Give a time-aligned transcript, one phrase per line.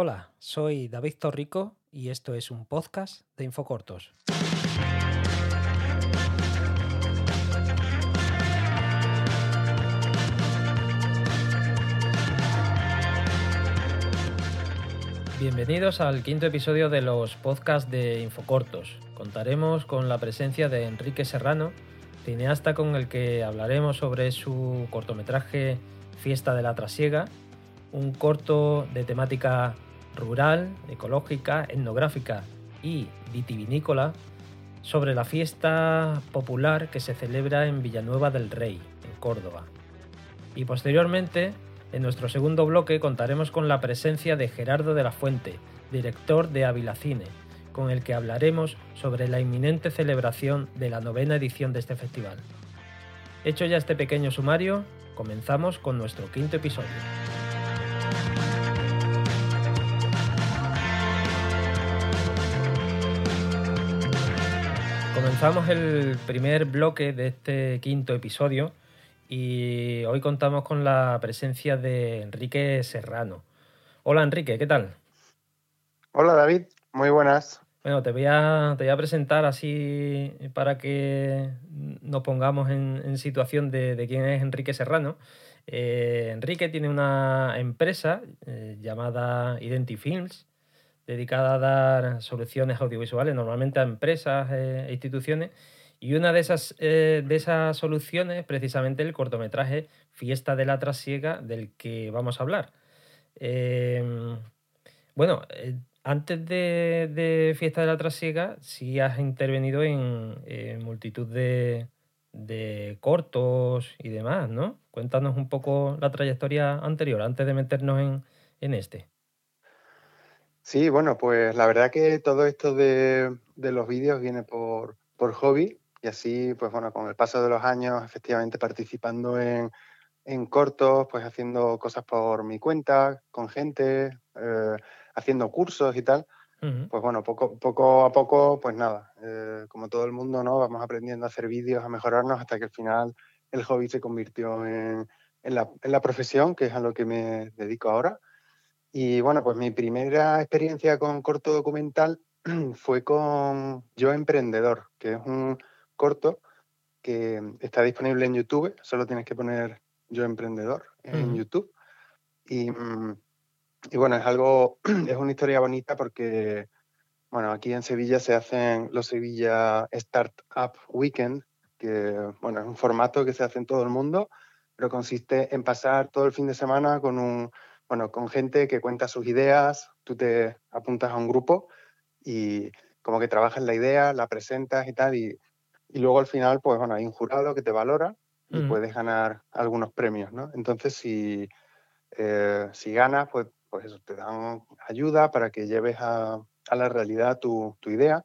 [0.00, 4.14] Hola, soy David Torrico y esto es un podcast de Infocortos.
[15.40, 19.00] Bienvenidos al quinto episodio de los podcasts de Infocortos.
[19.14, 21.72] Contaremos con la presencia de Enrique Serrano,
[22.24, 25.76] cineasta con el que hablaremos sobre su cortometraje
[26.22, 27.24] Fiesta de la Trasiega,
[27.90, 29.74] un corto de temática
[30.18, 32.42] rural, ecológica, etnográfica
[32.82, 34.12] y vitivinícola
[34.82, 39.64] sobre la fiesta popular que se celebra en Villanueva del Rey, en Córdoba.
[40.54, 41.52] Y posteriormente,
[41.92, 45.56] en nuestro segundo bloque, contaremos con la presencia de Gerardo de la Fuente,
[45.92, 47.26] director de Avilacine,
[47.72, 52.36] con el que hablaremos sobre la inminente celebración de la novena edición de este festival.
[53.44, 56.88] Hecho ya este pequeño sumario, comenzamos con nuestro quinto episodio.
[65.28, 68.72] Comenzamos el primer bloque de este quinto episodio
[69.28, 73.44] y hoy contamos con la presencia de Enrique Serrano.
[74.04, 74.94] Hola Enrique, ¿qué tal?
[76.12, 76.62] Hola David,
[76.94, 77.60] muy buenas.
[77.82, 81.50] Bueno, te voy a, te voy a presentar así para que
[82.00, 85.18] nos pongamos en, situación de, quién es Enrique Serrano.
[85.66, 90.47] Eh, Enrique tiene una empresa eh, llamada Identifilms
[91.08, 95.50] dedicada a dar soluciones audiovisuales normalmente a empresas e instituciones.
[96.00, 100.78] Y una de esas, eh, de esas soluciones es precisamente el cortometraje Fiesta de la
[100.78, 102.72] Trasiega del que vamos a hablar.
[103.36, 104.38] Em,
[105.14, 111.88] bueno, eh, antes de, Fiesta de la Trasiega sí has intervenido en, multitud de,
[113.00, 114.78] cortos y demás, ¿no?
[114.90, 118.24] Cuéntanos un poco la trayectoria anterior, antes de meternos en,
[118.60, 119.08] en este.
[120.70, 126.08] Sí, bueno, pues la verdad que todo esto de, los vídeos viene por, hobby y
[126.08, 129.70] así, pues bueno, con el paso de los años, efectivamente participando en,
[130.50, 134.76] cortos, pues haciendo cosas por mi cuenta, con gente, eh,
[135.14, 136.26] haciendo cursos y tal.
[136.60, 140.58] Pues bueno, poco, poco a poco, pues nada, eh, como todo el mundo, ¿no?
[140.58, 143.14] Vamos aprendiendo a hacer vídeos, a mejorarnos hasta que al final
[143.52, 145.08] el hobby se convirtió en,
[145.44, 148.20] la, en la profesión, que es a lo que me dedico ahora.
[148.92, 152.20] Y bueno, pues mi primera experiencia con corto documental
[152.74, 155.58] fue con Yo Emprendedor, que es un
[155.96, 156.40] corto
[157.02, 161.72] que está disponible en YouTube, solo tienes que poner Yo Emprendedor en YouTube.
[162.46, 163.16] Y, mm,
[163.90, 164.78] y, bueno, es algo,
[165.08, 166.68] es una historia bonita porque,
[167.30, 171.44] bueno, aquí en Sevilla se hacen los Sevilla Startup Weekend,
[171.76, 174.28] que, bueno, es un formato que se hace en todo el mundo,
[174.76, 177.50] pero consiste en pasar todo el fin de semana con un
[177.88, 181.68] bueno, con gente que cuenta sus ideas, tú te apuntas a un grupo
[182.20, 182.70] y
[183.02, 185.38] como que trabajas la idea, la presentas y tal, y,
[185.94, 188.14] luego al final, pues bueno, hay un jurado que te valora
[188.50, 190.50] y puedes ganar algunos premios, ¿no?
[190.54, 191.48] Entonces, si,
[192.12, 197.38] eh, si ganas, pues, pues eso, te dan ayuda para que lleves a, la realidad
[197.38, 198.24] tu, idea.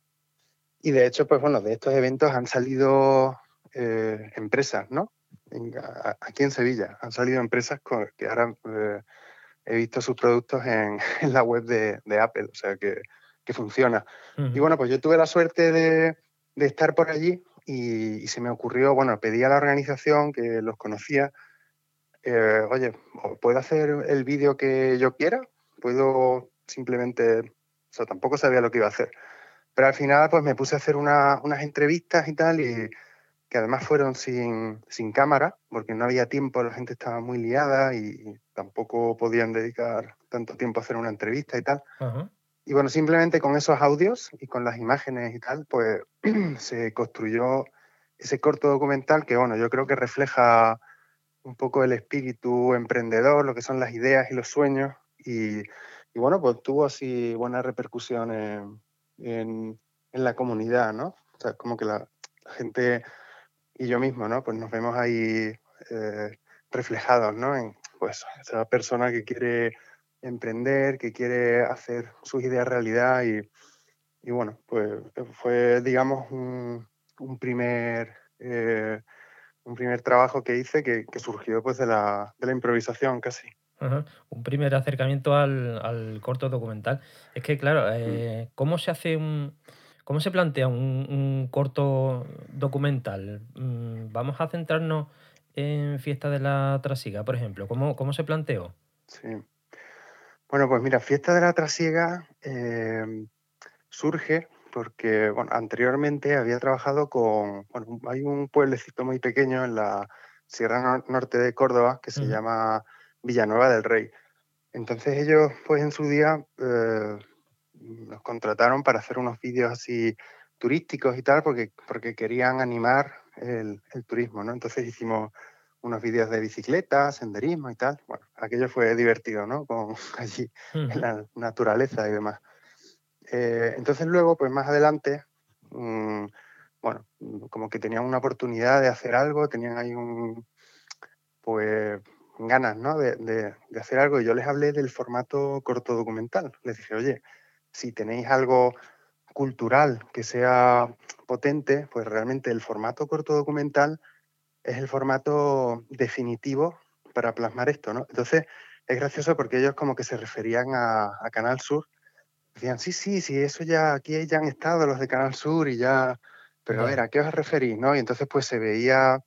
[0.81, 3.38] Y de hecho, pues bueno, de estos eventos han salido
[3.74, 5.12] eh, empresas, ¿no?
[6.22, 7.80] aquí en Sevilla han salido empresas
[8.18, 9.01] que ahora eh,
[9.66, 10.97] he visto sus productos en,
[11.34, 13.01] la web de, Apple, o sea que,
[13.53, 14.06] funciona.
[14.38, 16.18] Y bueno, pues yo tuve la suerte de,
[16.56, 21.31] estar por allí y, se me ocurrió, bueno, pedí a la organización que los conocía,
[22.24, 22.94] eh, oye,
[23.41, 25.41] ¿puedo hacer el vídeo que yo quiera?
[25.81, 27.44] ¿Puedo simplemente, o
[27.90, 29.12] sea, tampoco sabía lo que iba a hacer.
[29.74, 32.90] Pero al final, pues me puse a hacer unas entrevistas y tal, y
[33.53, 37.93] que además fueron sin, sin cámara, porque no había tiempo, la gente estaba muy liada
[37.93, 41.83] y, tampoco podían dedicar tanto tiempo a hacer una entrevista y tal.
[42.65, 46.01] Y bueno, simplemente con esos audios y con las imágenes y tal, pues
[46.57, 47.65] se construyó
[48.17, 50.79] ese corto documental que, bueno, yo creo que refleja
[51.43, 54.95] un poco el espíritu emprendedor, lo que son las ideas y los sueños.
[55.19, 55.61] Y,
[56.15, 58.81] bueno, pues tuvo así buena repercusión en,
[59.19, 59.79] en,
[60.11, 61.15] la comunidad, ¿no?
[61.33, 62.07] O sea, como que la,
[62.57, 63.03] gente
[63.75, 64.43] y yo mismo, ¿no?
[64.43, 65.53] Pues nos vemos ahí
[65.89, 66.37] eh,
[66.71, 67.55] reflejados, ¿no?
[67.55, 69.77] En, pues esa persona que quiere
[70.21, 75.01] emprender, que quiere hacer sus ideas realidad y, bueno, pues
[75.33, 76.87] fue, digamos, un,
[77.39, 79.01] primer, eh,
[79.63, 83.47] un primer trabajo que hice que, surgió pues de la, improvisación casi.
[84.29, 87.01] Un primer acercamiento al, corto documental.
[87.35, 87.93] Es que, claro, mm.
[87.93, 89.57] eh, ¿cómo se hace un...
[90.03, 93.41] ¿Cómo se plantea un corto documental?
[93.55, 95.07] Mm, vamos a centrarnos
[95.55, 97.67] en Fiesta de la Trasiga, por ejemplo?
[97.67, 98.73] ¿Cómo, cómo se planteó?
[99.07, 99.27] Sí.
[100.50, 103.05] Bueno, pues mira, Fiesta de la Trasiega eh,
[103.89, 110.09] surge porque, bueno, anteriormente había trabajado con, bueno, hay un pueblecito muy pequeño en la
[110.47, 112.83] Sierra Norte de Córdoba que se llama
[113.21, 114.09] Villanueva del Rey.
[114.71, 117.19] Entonces ellos, pues en su día, eh,
[118.23, 120.17] contrataron para hacer unos vídeos así
[120.57, 124.53] turísticos y tal, porque, porque querían animar el, el turismo, ¿no?
[124.53, 125.31] Entonces hicimos
[125.81, 128.01] unos vídeos de bicicleta, senderismo y tal.
[128.07, 129.65] Bueno, aquello fue divertido, ¿no?
[129.65, 132.39] Con allí en la naturaleza y demás.
[133.31, 135.25] Eh, entonces luego, pues más adelante,
[135.71, 136.25] mm,
[136.81, 137.05] bueno,
[137.49, 140.45] como que tenían una oportunidad de hacer algo, tenían ahí un,
[141.41, 142.01] pues,
[142.39, 142.97] ganas, ¿no?
[142.97, 146.51] De, de, de hacer algo y yo les hablé del formato corto documental.
[146.63, 147.21] Les dije, oye,
[147.73, 148.73] si tenéis algo
[149.33, 150.95] cultural que sea
[151.27, 153.99] potente, pues realmente el formato corto documental
[154.63, 156.79] es el formato definitivo
[157.13, 158.05] para plasmar esto, ¿no?
[158.09, 158.45] Entonces,
[158.87, 161.87] es gracioso porque ellos como que se referían a, Canal Sur.
[162.53, 165.77] Decían, sí, sí, sí, eso ya, aquí ya han estado los de Canal Sur y
[165.77, 166.19] ya,
[166.63, 167.95] pero a ver, ¿a qué os referís, no?
[167.95, 169.19] Y entonces pues se veía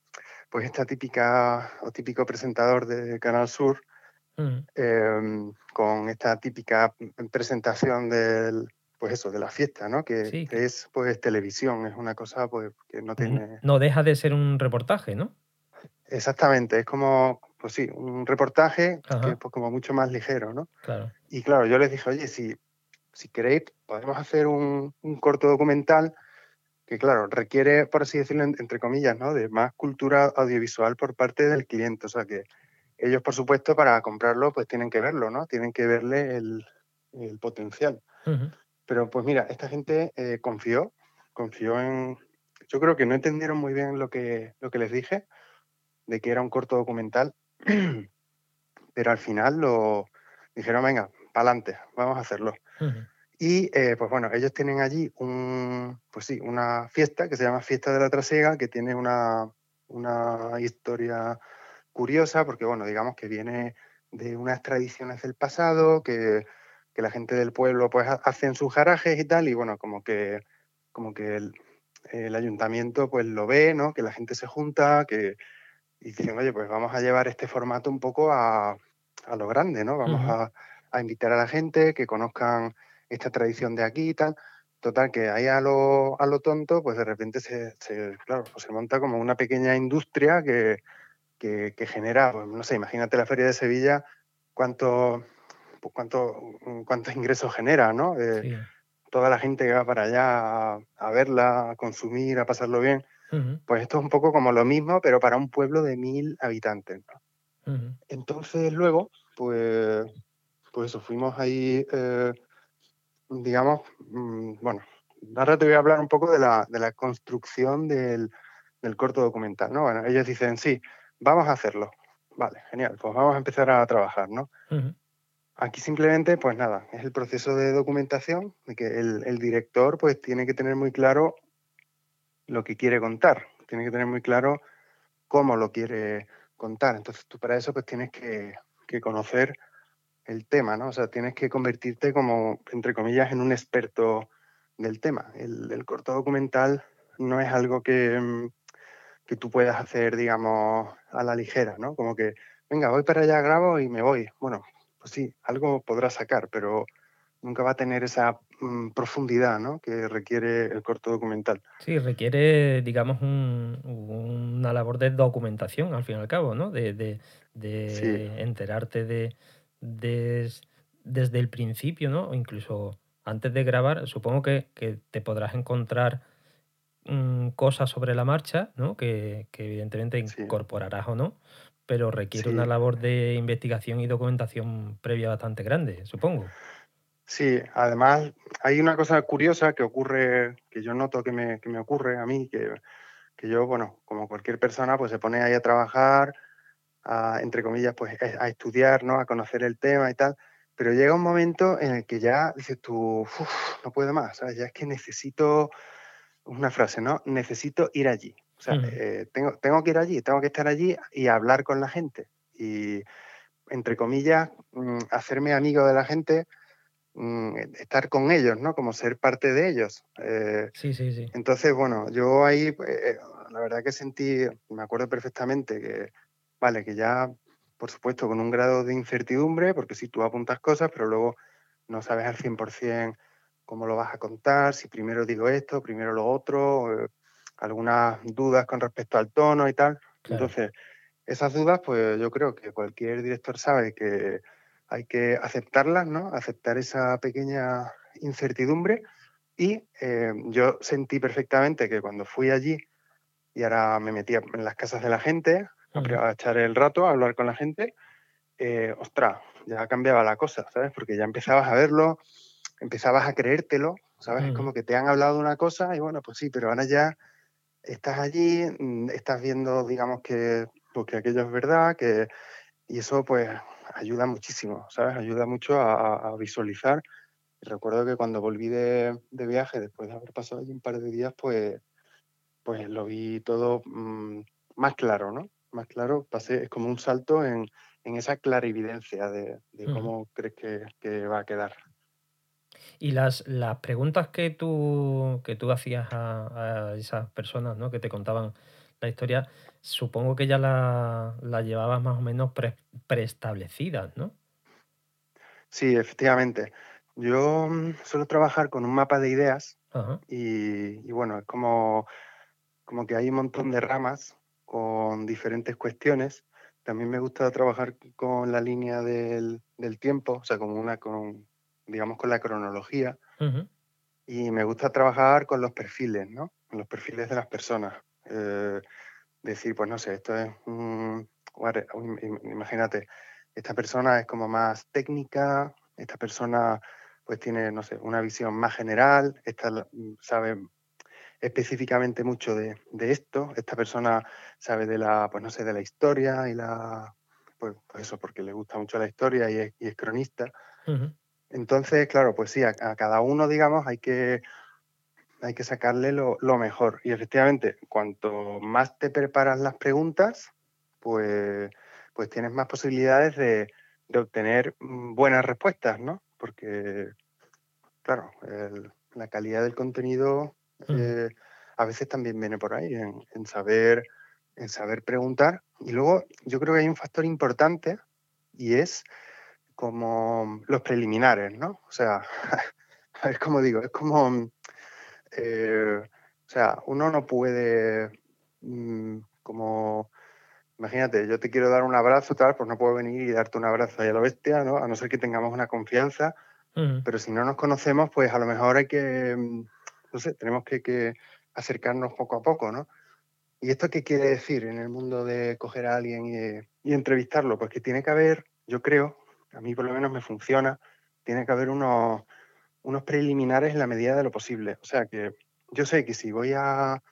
[0.49, 3.83] pues esta típica o típico presentador de Canal Sur
[4.37, 4.59] mm.
[4.75, 6.95] em, con esta típica
[7.31, 8.69] presentación del,
[8.99, 10.05] pues eso, de la fiesta, ¿no?
[10.05, 13.59] Que, es pues televisión, es una cosa pues que no tiene...
[13.63, 15.33] No deja de ser un reportaje, ¿no?
[16.09, 20.69] Exactamente, es como, pues sí, un reportaje que es pues, como mucho más ligero, ¿no?
[20.83, 21.11] Claro.
[21.29, 22.55] Y claro, yo les dije, oye, si,
[23.13, 26.15] si queréis, podemos hacer un, corto documental
[26.87, 29.35] que, claro, requiere, por así decirlo, entre comillas, ¿no?
[29.35, 32.07] De más cultura audiovisual por parte del cliente.
[32.07, 32.45] O sea que
[32.99, 35.47] ellos, por supuesto, para comprarlo, pues tienen que verlo, ¿no?
[35.47, 36.65] Tienen que verle el,
[37.41, 38.03] potencial.
[38.87, 40.93] Pero pues mira, esta gente eh, confió,
[41.33, 42.19] confió en...
[42.69, 45.27] Yo creo que no entendieron muy bien lo que, lo que les dije,
[46.07, 47.35] de que era un corto documental,
[48.95, 50.07] pero al final lo
[50.55, 52.55] dijeron, venga, para adelante, vamos a hacerlo.
[53.39, 57.61] Y eh, pues bueno, ellos tienen allí un, pues sí, una fiesta que se llama
[57.61, 59.51] Fiesta de la Trasega, que tiene una,
[59.89, 61.39] una historia
[61.97, 63.75] curiosa, porque bueno, digamos que viene
[64.13, 66.45] de unas tradiciones del pasado, que
[66.97, 70.41] que la gente del pueblo pues hacen sus garajes y tal, y bueno, como que,
[70.93, 73.93] como que el, ayuntamiento pues lo ve, ¿no?
[73.93, 75.37] Que la gente se junta, que
[76.01, 78.79] y dicen, oye, pues vamos a llevar este formato un poco a,
[79.27, 79.99] a lo grande, ¿no?
[79.99, 80.53] Vamos a,
[80.91, 82.75] a, invitar a la gente que conozcan
[83.11, 84.35] esta tradición de aquí y tal.
[84.81, 88.65] Total, que ahí a lo, a lo tonto, pues de repente se, se claro, pues
[88.65, 90.79] se monta como una pequeña industria que,
[91.39, 94.05] que, que genera, pues no sé, imagínate la Feria de Sevilla,
[94.55, 95.25] cuánto,
[95.93, 96.35] cuánto,
[96.65, 98.19] mm, cuántos ingresos genera, ¿no?
[98.19, 98.59] Eh,
[99.11, 103.05] toda la gente que va para allá a, verla, a consumir, a pasarlo bien.
[103.67, 107.03] Pues esto es un poco como lo mismo, pero para un pueblo de mil habitantes.
[108.09, 110.07] Entonces luego, pues,
[110.73, 112.33] pues eso, fuimos ahí, eh,
[113.29, 114.81] digamos, mm, bueno,
[115.35, 118.31] ahora te voy a hablar un poco de la, de la construcción del,
[118.81, 119.83] del, corto documental, ¿no?
[119.83, 120.81] Bueno, ellos dicen, sí,
[121.21, 121.91] vamos a hacerlo.
[122.37, 124.51] Vale, genial, pues vamos a empezar a trabajar, ¿no?
[125.59, 130.45] Aquí simplemente, pues nada, es el proceso de documentación, de que el, director pues tiene
[130.45, 131.35] que tener muy claro
[132.47, 134.61] lo que quiere contar, tiene que tener muy claro
[135.29, 136.27] cómo lo quiere
[136.57, 136.97] contar.
[136.97, 138.55] Entonces tú para eso pues tienes que,
[139.01, 139.59] conocer
[140.27, 140.89] el tema, ¿no?
[140.89, 144.29] O sea, tienes que convertirte como, entre comillas, en un experto
[144.77, 145.33] del tema.
[145.35, 146.85] El, corto documental
[147.19, 148.49] no es algo que, mm,
[149.27, 151.95] que tú puedas hacer, digamos, a la ligera, ¿no?
[151.95, 152.35] Como que,
[152.71, 154.29] venga, voy para allá, grabo y me voy.
[154.41, 154.63] Bueno,
[154.99, 156.87] pues sí, algo podrá sacar, pero
[157.43, 159.79] nunca va a tener esa mm, profundidad ¿no?
[159.79, 161.63] que requiere el corto documental.
[161.81, 166.71] Sí, requiere, digamos, una labor de documentación, al fin y al cabo, ¿no?
[166.71, 167.21] De,
[168.39, 169.37] enterarte de,
[169.81, 172.31] desde el principio, ¿no?
[172.31, 174.69] O incluso antes de grabar, supongo que,
[175.11, 176.23] te podrás encontrar
[177.09, 178.97] mm, cosas sobre la marcha, ¿no?
[178.97, 181.37] Que, evidentemente incorporarás o no,
[181.87, 186.47] pero requiere una labor de investigación y documentación previa bastante grande, supongo.
[187.25, 188.33] Sí, además
[188.63, 192.27] hay una cosa curiosa que ocurre, que yo noto que me, que me ocurre a
[192.27, 192.81] mí, que,
[193.37, 196.33] que, yo, bueno, como cualquier persona, pues se pone ahí a trabajar,
[197.03, 199.19] a, entre comillas, pues a estudiar, ¿no?
[199.19, 200.37] A conocer el tema y tal,
[200.77, 203.27] pero llega un momento en el que ya dices tú,
[203.85, 205.71] no puedo más, ya es que necesito,
[206.47, 207.23] una frase, ¿no?
[207.25, 208.35] Necesito ir allí.
[208.59, 211.81] O sea, eh, tengo, tengo que ir allí, tengo que estar allí y hablar con
[211.81, 212.29] la gente.
[212.55, 213.03] Y,
[213.69, 216.47] entre comillas, mm, hacerme amigo de la gente,
[217.15, 218.75] mm, estar con ellos, ¿no?
[218.75, 220.05] Como ser parte de ellos.
[220.23, 221.27] Eh, sí, sí, sí.
[221.35, 223.19] Entonces, bueno, yo ahí, eh,
[223.51, 226.13] la verdad que sentí, me acuerdo perfectamente que,
[226.59, 227.31] vale, que ya
[227.77, 231.37] por supuesto, con un grado de incertidumbre, porque si tú apuntas cosas, pero luego
[231.89, 233.17] no sabes al 100%
[233.67, 237.09] cómo lo vas a contar, si primero digo esto, primero lo otro, eh,
[237.59, 239.99] algunas dudas con respecto al tono y tal.
[240.29, 240.71] Entonces,
[241.27, 244.41] esas dudas, pues yo creo que cualquier director sabe que
[244.89, 246.29] hay que aceptarlas, ¿no?
[246.29, 249.03] Aceptar esa pequeña incertidumbre.
[249.57, 252.79] Y eh, yo sentí perfectamente que cuando fui allí
[253.55, 257.11] y ahora me metía en las casas de la gente, a echar el rato, a
[257.11, 257.95] hablar con la gente,
[258.59, 260.93] eh, ostras, ya cambiaba la cosa, ¿sabes?
[260.95, 262.19] Porque ya empezabas a verlo,
[262.81, 264.45] empezabas a creértelo, ¿sabes?
[264.45, 266.85] Es como que te han hablado de una cosa y bueno, pues sí, pero ahora
[266.85, 267.17] ya
[267.83, 272.29] estás allí, mm, estás viendo, digamos, que, pues, que aquello es verdad, que,
[272.89, 273.49] y eso pues
[273.95, 275.17] ayuda muchísimo, ¿sabes?
[275.17, 277.03] Ayuda mucho a, visualizar.
[277.63, 281.35] recuerdo que cuando volví de, viaje, después de haber pasado allí un par de días,
[281.37, 281.81] pues,
[282.63, 284.41] pues lo vi todo mm,
[284.77, 285.49] más claro, ¿no?
[285.73, 287.67] Más claro, pasé, es como un salto en,
[288.05, 290.55] esa clarividencia de, cómo crees
[291.01, 291.75] que va a quedar.
[292.99, 297.91] Y las, las preguntas que tú, que tú hacías a, esas personas ¿no?
[297.91, 298.53] que te contaban
[299.01, 299.49] la historia,
[299.81, 302.53] supongo que ya las la llevabas más o menos
[303.07, 304.33] preestablecidas, ¿no?
[305.69, 306.73] Sí, efectivamente.
[307.17, 309.79] Yo mm, suelo trabajar con un mapa de ideas
[310.29, 312.07] y, bueno, es como,
[312.85, 316.45] como que hay un montón de ramas con diferentes cuestiones.
[316.83, 321.47] También me gusta trabajar con la línea del, del tiempo, o sea, como una con,
[321.87, 323.17] digamos, con la cronología.
[324.27, 326.53] Y me gusta trabajar con los perfiles, ¿no?
[326.67, 327.95] Con los perfiles de las personas.
[328.25, 328.81] Eh,
[329.43, 331.29] decir, pues no sé, esto es un...
[332.43, 333.07] Imagínate,
[333.55, 336.81] esta persona es como más técnica, esta persona
[337.25, 339.89] pues tiene, no sé, una visión más general, esta
[340.21, 340.59] sabe
[341.41, 344.23] específicamente mucho de, esto, esta persona
[344.59, 347.15] sabe de la, pues no sé, de la historia y la,
[347.59, 350.47] pues, pues eso, porque le gusta mucho la historia y es, cronista.
[351.51, 354.43] Entonces, claro, pues sí, a, cada uno, digamos, hay que,
[355.43, 357.01] hay que sacarle lo, mejor.
[357.05, 360.53] Y efectivamente, cuanto más te preparas las preguntas,
[361.01, 361.71] pues,
[362.15, 363.69] pues tienes más posibilidades de,
[364.15, 366.23] obtener mm, buenas respuestas, ¿no?
[366.37, 367.11] Porque,
[368.03, 368.31] claro,
[369.15, 370.55] la calidad del contenido
[370.89, 370.97] mm.
[370.99, 371.29] eh,
[371.77, 374.05] a veces también viene por ahí, en, saber,
[374.57, 375.63] en saber preguntar.
[375.81, 377.99] Y luego yo creo que hay un factor importante
[378.53, 379.05] y es
[379.77, 381.81] como los preliminares, ¿no?
[381.87, 382.23] O sea,
[383.23, 384.51] a ver cómo digo, es como,
[385.37, 388.11] eh, o sea, uno no puede,
[388.63, 390.11] mm, como,
[390.79, 393.67] imagínate, yo te quiero dar un abrazo, tal, pues no puedo venir y darte un
[393.67, 394.79] abrazo a la bestia, ¿no?
[394.79, 396.35] A no ser que tengamos una confianza,
[397.05, 399.67] pero si no nos conocemos, pues a lo mejor hay que, mm,
[400.13, 401.15] no sé, tenemos que, que
[401.55, 402.89] acercarnos poco a poco, ¿no?
[403.61, 407.59] ¿Y esto qué quiere decir en el mundo de coger a alguien y, y entrevistarlo?
[407.59, 409.17] Pues que tiene que haber, yo creo,
[409.57, 410.79] a mí por lo menos me funciona,
[411.25, 412.23] tiene que haber unos,
[412.83, 414.79] unos preliminares en la medida de lo posible.
[414.83, 415.35] O sea que
[415.73, 417.03] yo sé que si voy a,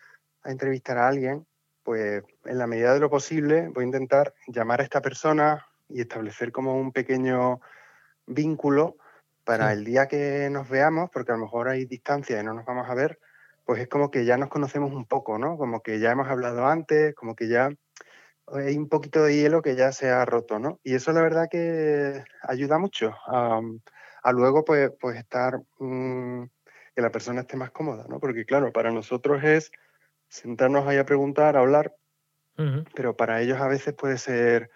[0.45, 1.47] entrevistar a alguien,
[1.83, 6.03] pues en la medida de lo posible voy a intentar llamar a esta persona y
[6.03, 7.61] establecer como un pequeño
[8.27, 8.97] vínculo
[9.45, 12.67] para el día que nos veamos, porque a lo mejor hay distancia y no nos
[12.67, 13.19] vamos a ver,
[13.65, 15.57] pues es como que ya nos conocemos un poco, ¿no?
[15.57, 17.71] Como que ya hemos hablado antes, como que ya
[18.47, 20.81] hay un poquito de hielo que ya se ha roto, ¿no?
[20.83, 23.61] Y eso la verdad que ayuda mucho a,
[24.33, 26.45] luego pues, pues estar, mm,
[26.95, 28.21] que la persona esté más cómoda, ¿no?
[28.21, 29.71] Porque claro, para nosotros es
[30.29, 31.95] sentarnos ahí a preguntar, a hablar,
[32.95, 34.71] pero para ellos a veces puede ser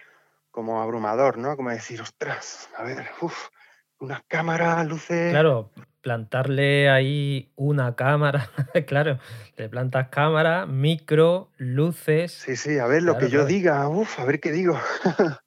[0.50, 1.56] como abrumador, ¿no?
[1.56, 3.48] Como decir, ostras, a ver, uff,
[4.00, 5.30] unas cámaras, luces.
[5.30, 5.70] Claro,
[6.08, 8.48] plantarle ahí una cámara,
[8.86, 9.18] claro,
[9.58, 12.32] le plantas cámara, micro, luces.
[12.32, 14.78] Sí, sí, a ver lo que yo diga, uff, a ver qué digo.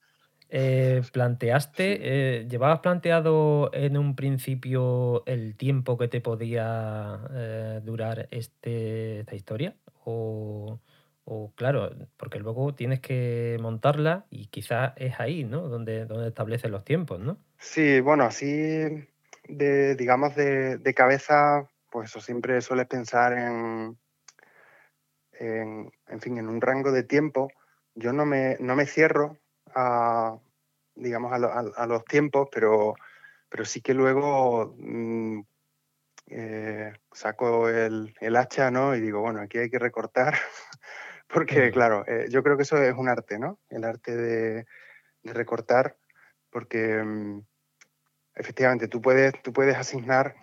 [0.54, 8.28] Eh, planteaste, eh, ¿llevabas planteado en un principio el tiempo que te podía eh, durar
[8.32, 9.78] este, esta historia?
[10.04, 10.82] O,
[11.24, 15.70] o, claro, porque luego tienes que montarla y quizás es ahí, ¿no?
[15.70, 17.38] Donde, donde estableces los tiempos, ¿no?
[17.58, 19.08] Sí, bueno, así
[19.52, 23.98] de, digamos, de, cabeza, pues eso siempre sueles pensar en,
[25.34, 27.52] en, fin, en un rango de tiempo.
[27.96, 29.38] Yo no me, no me cierro
[29.76, 30.38] a,
[30.96, 32.96] digamos, a, los tiempos, pero,
[33.50, 35.42] pero sí que luego mm,
[36.28, 38.96] eh, saco el, hacha, ¿no?
[38.96, 40.36] Y digo, bueno, aquí hay que recortar,
[41.28, 43.60] porque claro, eh, yo creo que eso es un arte, ¿no?
[43.70, 44.66] El arte de,
[45.24, 45.98] de recortar,
[46.50, 47.42] porque mm,
[48.36, 50.36] efectivamente, tú puedes, tú puedes asignar,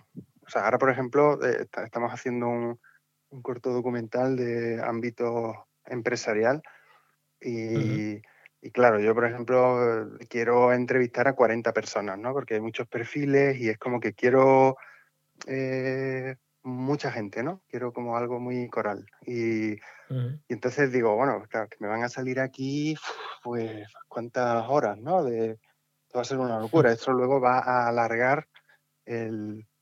[0.47, 2.79] o sea, ahora por ejemplo eh, estamos haciendo un,
[3.43, 6.63] corto documental de ámbito empresarial
[7.41, 8.23] y,
[8.63, 12.33] y claro, yo por ejemplo quiero entrevistar a 40 personas, ¿no?
[12.33, 14.77] Porque hay muchos perfiles y es como que quiero
[15.47, 17.63] eh, mucha gente, ¿no?
[17.69, 19.07] Quiero como algo muy coral.
[19.27, 19.77] Y,
[20.49, 22.97] entonces digo, bueno, claro, que me van a salir aquí,
[23.43, 25.23] pues, cuántas horas, ¿no?
[25.23, 25.59] De,
[26.17, 26.93] va a ser una locura.
[26.93, 28.47] Esto luego va a alargar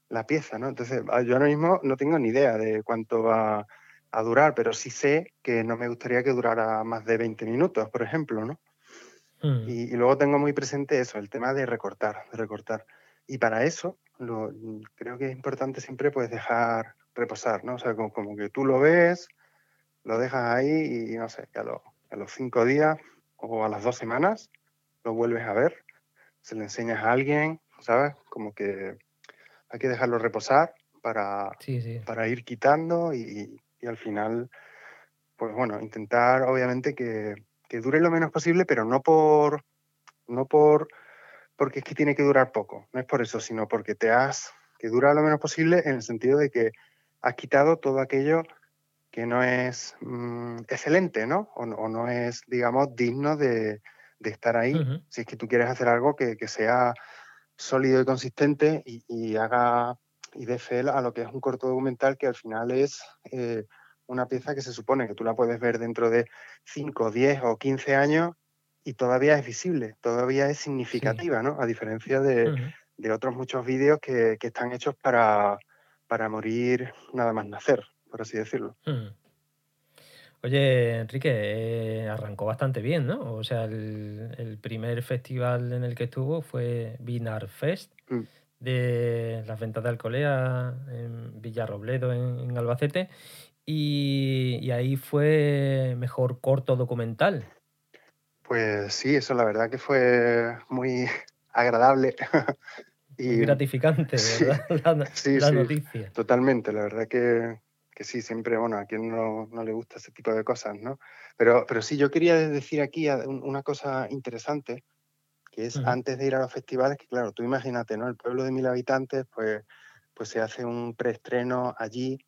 [0.09, 0.69] la pieza, ¿no?
[0.69, 3.67] Entonces, ah, yo ahora mismo no tengo ni idea de cuánto va
[4.13, 7.91] a durar, pero sí sé que no me gustaría que durara más de 20 minutos,
[7.91, 8.61] por ejemplo, ¿no?
[9.43, 9.69] Mm.
[9.69, 12.87] Y, luego tengo muy presente eso, el tema de recortar, de recortar.
[13.27, 14.53] Y para eso, lo,
[14.95, 17.75] creo que es importante siempre pues dejar reposar, ¿no?
[17.75, 19.29] O sea, como, que tú lo ves,
[20.05, 21.61] lo dejas ahí y no sé, a,
[22.15, 22.97] a los cinco días
[23.37, 24.51] o a las dos semanas
[25.05, 25.85] lo vuelves a ver,
[26.47, 28.15] se lo enseñas a alguien, ¿sabes?
[28.31, 28.97] Como que
[29.69, 30.73] hay que dejarlo reposar
[31.03, 31.51] para,
[32.05, 34.49] para ir quitando y, y, al final,
[35.37, 37.35] pues bueno, intentar obviamente que,
[37.69, 39.65] que, dure lo menos posible, pero no por,
[40.29, 40.87] no por,
[41.57, 44.53] porque es que tiene que durar poco, no es por eso, sino porque te has,
[44.79, 46.71] que dura lo menos posible en el sentido de que
[47.23, 48.45] has quitado todo aquello
[49.11, 51.51] que no es mm, excelente, ¿no?
[51.57, 53.81] O, no es, digamos, digno de,
[54.19, 54.75] de estar ahí.
[55.09, 56.95] Si es que tú quieres hacer algo que, que sea
[57.57, 59.99] sólido y consistente y, haga
[60.35, 63.65] y dé fe a lo que es un corto documental que al final es eh,
[64.07, 66.27] una pieza que se supone que tú la puedes ver dentro de
[66.65, 68.33] 5, 10 o 15 años
[68.85, 71.57] y todavía es visible, todavía es significativa, ¿no?
[71.61, 75.59] A diferencia de, de otros muchos vídeos que, que, están hechos para,
[76.07, 78.77] para morir nada más nacer, por así decirlo.
[80.43, 83.35] Oye, Enrique, eh, arrancó bastante bien, ¿no?
[83.35, 88.21] O sea, el, primer festival en el que estuvo fue Vinar Fest mm.
[88.61, 93.09] de las ventas de Alcolea en Villarrobledo, en, en Albacete,
[93.69, 97.45] y, ahí fue mejor corto documental.
[98.43, 101.07] Pues sí, eso la verdad que fue muy
[101.53, 102.15] agradable.
[103.19, 104.17] y gratificante,
[104.69, 104.97] ¿verdad?
[104.97, 106.13] la, sí, noticia.
[106.13, 107.59] Totalmente, la verdad que,
[107.97, 111.01] que sí, siempre, bueno, a quien no, no, le gusta ese tipo de cosas, ¿no?
[111.39, 114.85] Pero, pero sí, yo quería decir aquí una cosa interesante,
[115.51, 118.07] que es antes de ir a los festivales, que claro, tú imagínate, ¿no?
[118.07, 119.63] El pueblo de mil habitantes, pues,
[120.13, 122.19] pues se hace un preestreno allí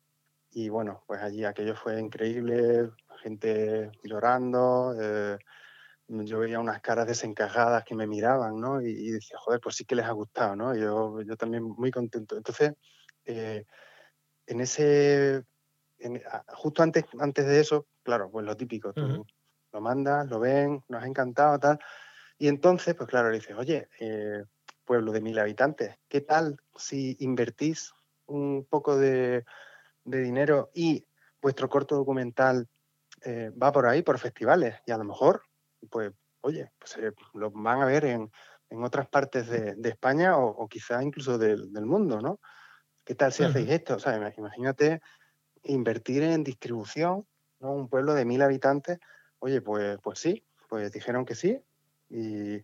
[0.49, 2.89] y bueno, pues allí aquello fue increíble,
[3.21, 5.37] gente llorando, eh,
[6.07, 8.81] yo veía unas caras desencajadas que me miraban, ¿no?
[8.81, 10.75] Y, decía, joder, pues sí que les ha gustado, ¿no?
[10.75, 12.37] yo, yo también muy contento.
[12.37, 12.73] Entonces,
[13.25, 13.65] eh,
[14.47, 15.43] en ese
[16.53, 19.25] justo antes, antes de eso, claro, pues lo típico, tú
[19.71, 21.79] lo mandas, lo ven, nos ha encantado, tal.
[22.37, 24.43] Y entonces, pues claro, le dices, oye, eh,
[24.85, 27.93] pueblo de mil habitantes, ¿qué tal si invertís
[28.25, 29.45] un poco de,
[30.03, 31.05] dinero y
[31.41, 32.67] vuestro corto documental
[33.23, 34.75] eh, va por ahí, por festivales?
[34.85, 35.43] Y a lo mejor,
[35.89, 38.31] pues, oye, pues eh, lo van a ver en,
[38.81, 42.39] otras partes de, España o, quizá incluso del, mundo, ¿no?
[43.03, 43.95] ¿Qué tal si hacéis esto?
[43.95, 45.01] O sea, imagínate
[45.63, 47.25] invertir en distribución,
[47.59, 47.71] ¿no?
[47.73, 48.99] Un pueblo de mil habitantes,
[49.39, 51.61] oye, pues, pues sí, pues dijeron que sí.
[52.09, 52.63] Y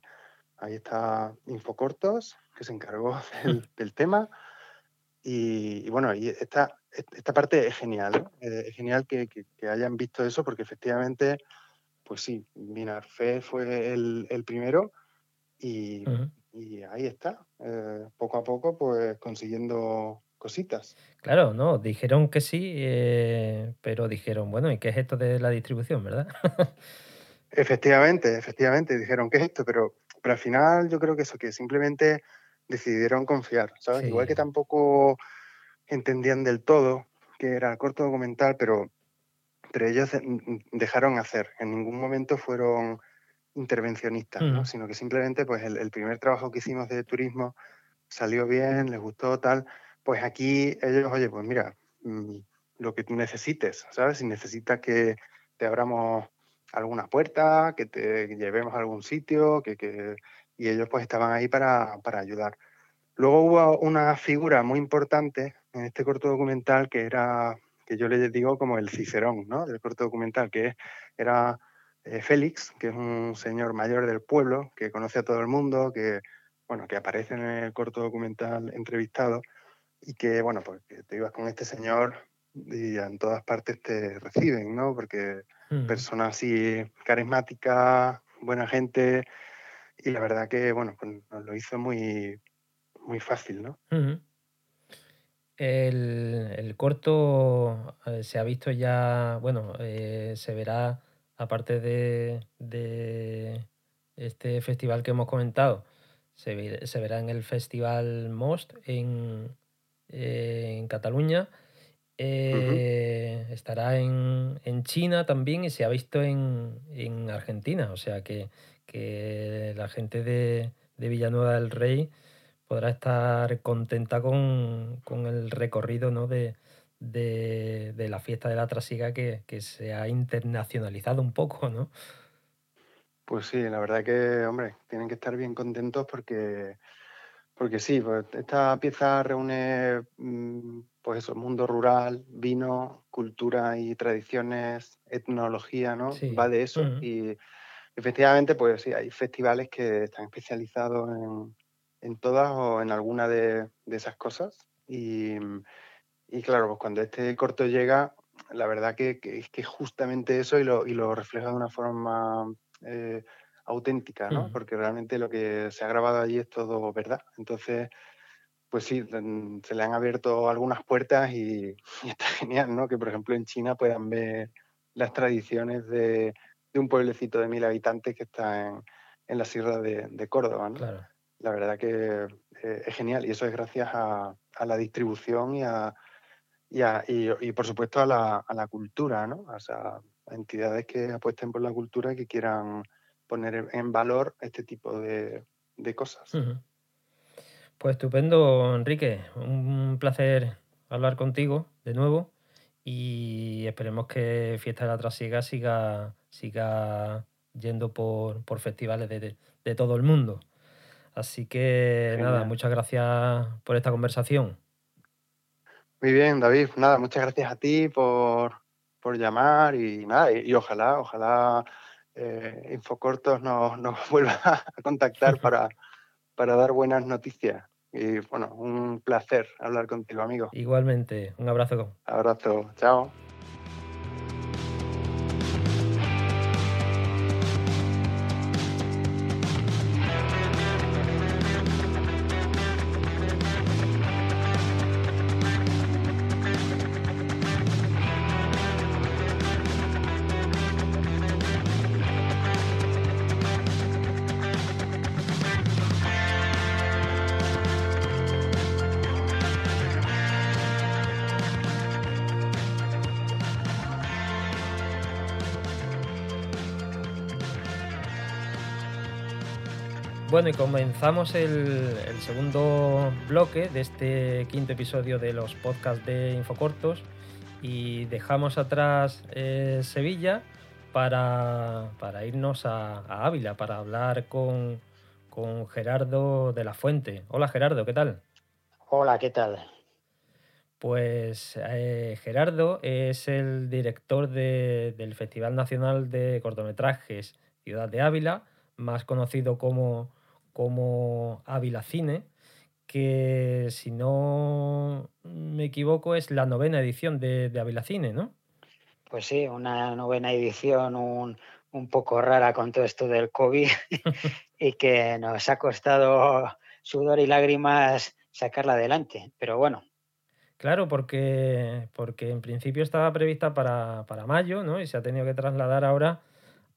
[0.58, 3.20] ahí está Infocortos, que se encargó
[3.78, 4.30] del, tema.
[5.24, 9.28] Y, bueno, y esta, esta parte es genial, eh, es genial que,
[9.68, 11.40] hayan visto eso porque efectivamente,
[12.04, 14.92] pues sí, Minarfe fue el, primero
[15.58, 16.06] y,
[16.92, 20.96] ahí está, eh, poco a poco pues consiguiendo cositas.
[21.22, 25.50] Claro, no, dijeron que sí, eh, pero dijeron, bueno, ¿y qué es esto de la
[25.50, 26.28] distribución, verdad?
[27.52, 29.66] efectivamente, efectivamente, dijeron, ¿qué es esto?
[29.66, 32.24] Pero, pero al final yo creo que eso, que simplemente
[32.68, 34.08] decidieron confiar, ¿sabes?
[34.08, 35.18] Igual que tampoco
[35.88, 38.90] entendían del todo que era corto documental, pero,
[39.72, 40.12] pero ellos
[40.72, 43.00] dejaron hacer, en ningún momento fueron
[43.56, 44.62] intervencionistas, ¿no?
[44.62, 44.66] Mm.
[44.66, 47.56] sino que simplemente pues el, el primer trabajo que hicimos de turismo
[48.10, 49.66] salió bien, les gustó tal,
[50.06, 52.38] pues aquí ellos, oye, pues mira, mm,
[52.78, 54.20] lo que tú necesites, ¿sabes?
[54.20, 55.16] Si necesitas que
[55.58, 56.30] te abramos
[56.72, 60.16] alguna puerta, que te llevemos a algún sitio, que,
[60.58, 62.58] y ellos pues estaban ahí para, ayudar.
[63.16, 68.32] Luego hubo una figura muy importante en este corto documental que era, que yo les
[68.32, 69.66] digo como el Cicerón, ¿no?
[69.66, 70.76] Del corto documental, que
[71.18, 71.58] era
[72.04, 75.92] eh, Félix, que es un señor mayor del pueblo, que conoce a todo el mundo,
[75.92, 76.22] que,
[76.68, 79.42] bueno, que aparece en el corto documental entrevistado
[80.06, 82.16] y que, bueno, pues te ibas con este señor
[82.54, 84.94] y en todas partes te reciben, ¿no?
[84.94, 85.88] Porque mm.
[85.88, 89.26] persona así carismática, buena gente,
[89.98, 92.40] y la verdad que, bueno, pues nos lo hizo muy,
[93.00, 93.80] muy fácil, ¿no?
[95.58, 101.02] el, corto eh, se ha visto ya, bueno, eh, se verá,
[101.38, 103.66] aparte de, de,
[104.18, 105.86] este festival que hemos comentado
[106.36, 109.56] se, verá en el Festival Most en,
[110.10, 111.50] eh, en Cataluña.
[112.18, 117.92] Eh, estará en, China también y se ha visto en, Argentina.
[117.92, 118.50] O sea que,
[119.76, 122.10] la gente de, Villanueva del Rey
[122.68, 126.28] podrá estar contenta con, el recorrido ¿no?
[126.28, 126.56] de,
[127.00, 131.90] la fiesta de la trasiga que, que, se ha internacionalizado un poco, ¿no?
[133.26, 136.78] Pues sí, la verdad que, hombre, tienen que estar bien contentos porque,
[137.56, 145.00] porque sí, pues esta pieza reúne, mm, pues eso, mundo rural, vino, cultura y tradiciones,
[145.06, 146.10] etnología, ¿no?
[146.38, 146.82] Va de eso.
[147.02, 147.38] Y
[147.96, 151.10] efectivamente, pues sí, hay festivales que están especializados
[152.02, 154.58] en, todas o en alguna de, esas cosas.
[154.86, 155.38] Y,
[156.44, 158.16] claro, pues cuando este corto llega,
[158.52, 162.54] la verdad que, es que justamente eso y lo, y lo refleja de una forma
[162.86, 163.24] eh,
[163.66, 164.52] auténtica, ¿no?
[164.52, 167.22] Porque realmente lo que se ha grabado allí es todo verdad.
[167.38, 167.90] Entonces,
[168.70, 169.04] pues sí,
[169.64, 172.88] se le han abierto algunas puertas y, está genial, ¿no?
[172.88, 174.52] Que por ejemplo en China puedan ver
[174.94, 176.34] las tradiciones de,
[176.74, 180.80] un pueblecito de mil habitantes que está en, la sierra de, Córdoba, ¿no?
[181.40, 182.28] La verdad que
[182.64, 185.94] eh, es genial y eso es gracias a, la distribución y a,
[187.08, 189.46] y, por supuesto a la, a la cultura, ¿no?
[189.48, 192.84] O sea, entidades que apuesten por la cultura y que quieran
[193.28, 195.46] poner en valor este tipo de,
[195.96, 196.32] cosas.
[197.78, 199.22] Pues estupendo, Enrique.
[199.36, 200.58] Un placer
[200.90, 202.32] hablar contigo de nuevo
[202.84, 210.04] y esperemos que Fiesta de la Trasiega siga, siga yendo por, festivales de, todo el
[210.04, 210.40] mundo.
[211.14, 214.58] Así que nada, muchas gracias por esta conversación.
[216.02, 216.70] Muy bien, David.
[216.76, 218.54] Nada, muchas gracias a ti por,
[219.06, 221.64] por llamar y nada, y, ojalá, ojalá
[222.16, 225.70] eh, Infocortos nos, nos vuelva a contactar para,
[226.36, 227.64] para dar buenas noticias.
[227.92, 230.50] Y bueno, un placer hablar contigo, amigo.
[230.52, 231.94] Igualmente, un abrazo.
[232.06, 233.12] Abrazo, chao.
[270.36, 277.02] Bueno, y comenzamos el, segundo bloque de este quinto episodio de los podcasts de Infocortos
[277.62, 280.44] y dejamos atrás eh, Sevilla
[280.92, 281.88] para,
[282.28, 284.82] irnos a, Ávila, para hablar con,
[285.70, 287.24] Gerardo de la Fuente.
[287.30, 288.20] Hola Gerardo, ¿qué tal?
[288.90, 289.66] Hola, ¿qué tal?
[290.80, 298.44] Pues eh, Gerardo es el director del Festival Nacional de Cortometrajes Ciudad de Ávila,
[298.76, 300.14] más conocido como
[300.56, 302.24] como Ávila Cine,
[302.88, 308.34] que si no me equivoco es la novena edición de, de Ávila Cine, ¿no?
[309.10, 311.38] Pues sí, una novena edición un,
[311.72, 313.68] un poco rara con todo esto del COVID
[314.58, 319.84] y que nos ha costado sudor y lágrimas sacarla adelante, pero bueno.
[320.56, 324.80] Claro, porque, porque en principio estaba prevista para, para mayo, ¿no?
[324.80, 326.22] Y se ha tenido que trasladar ahora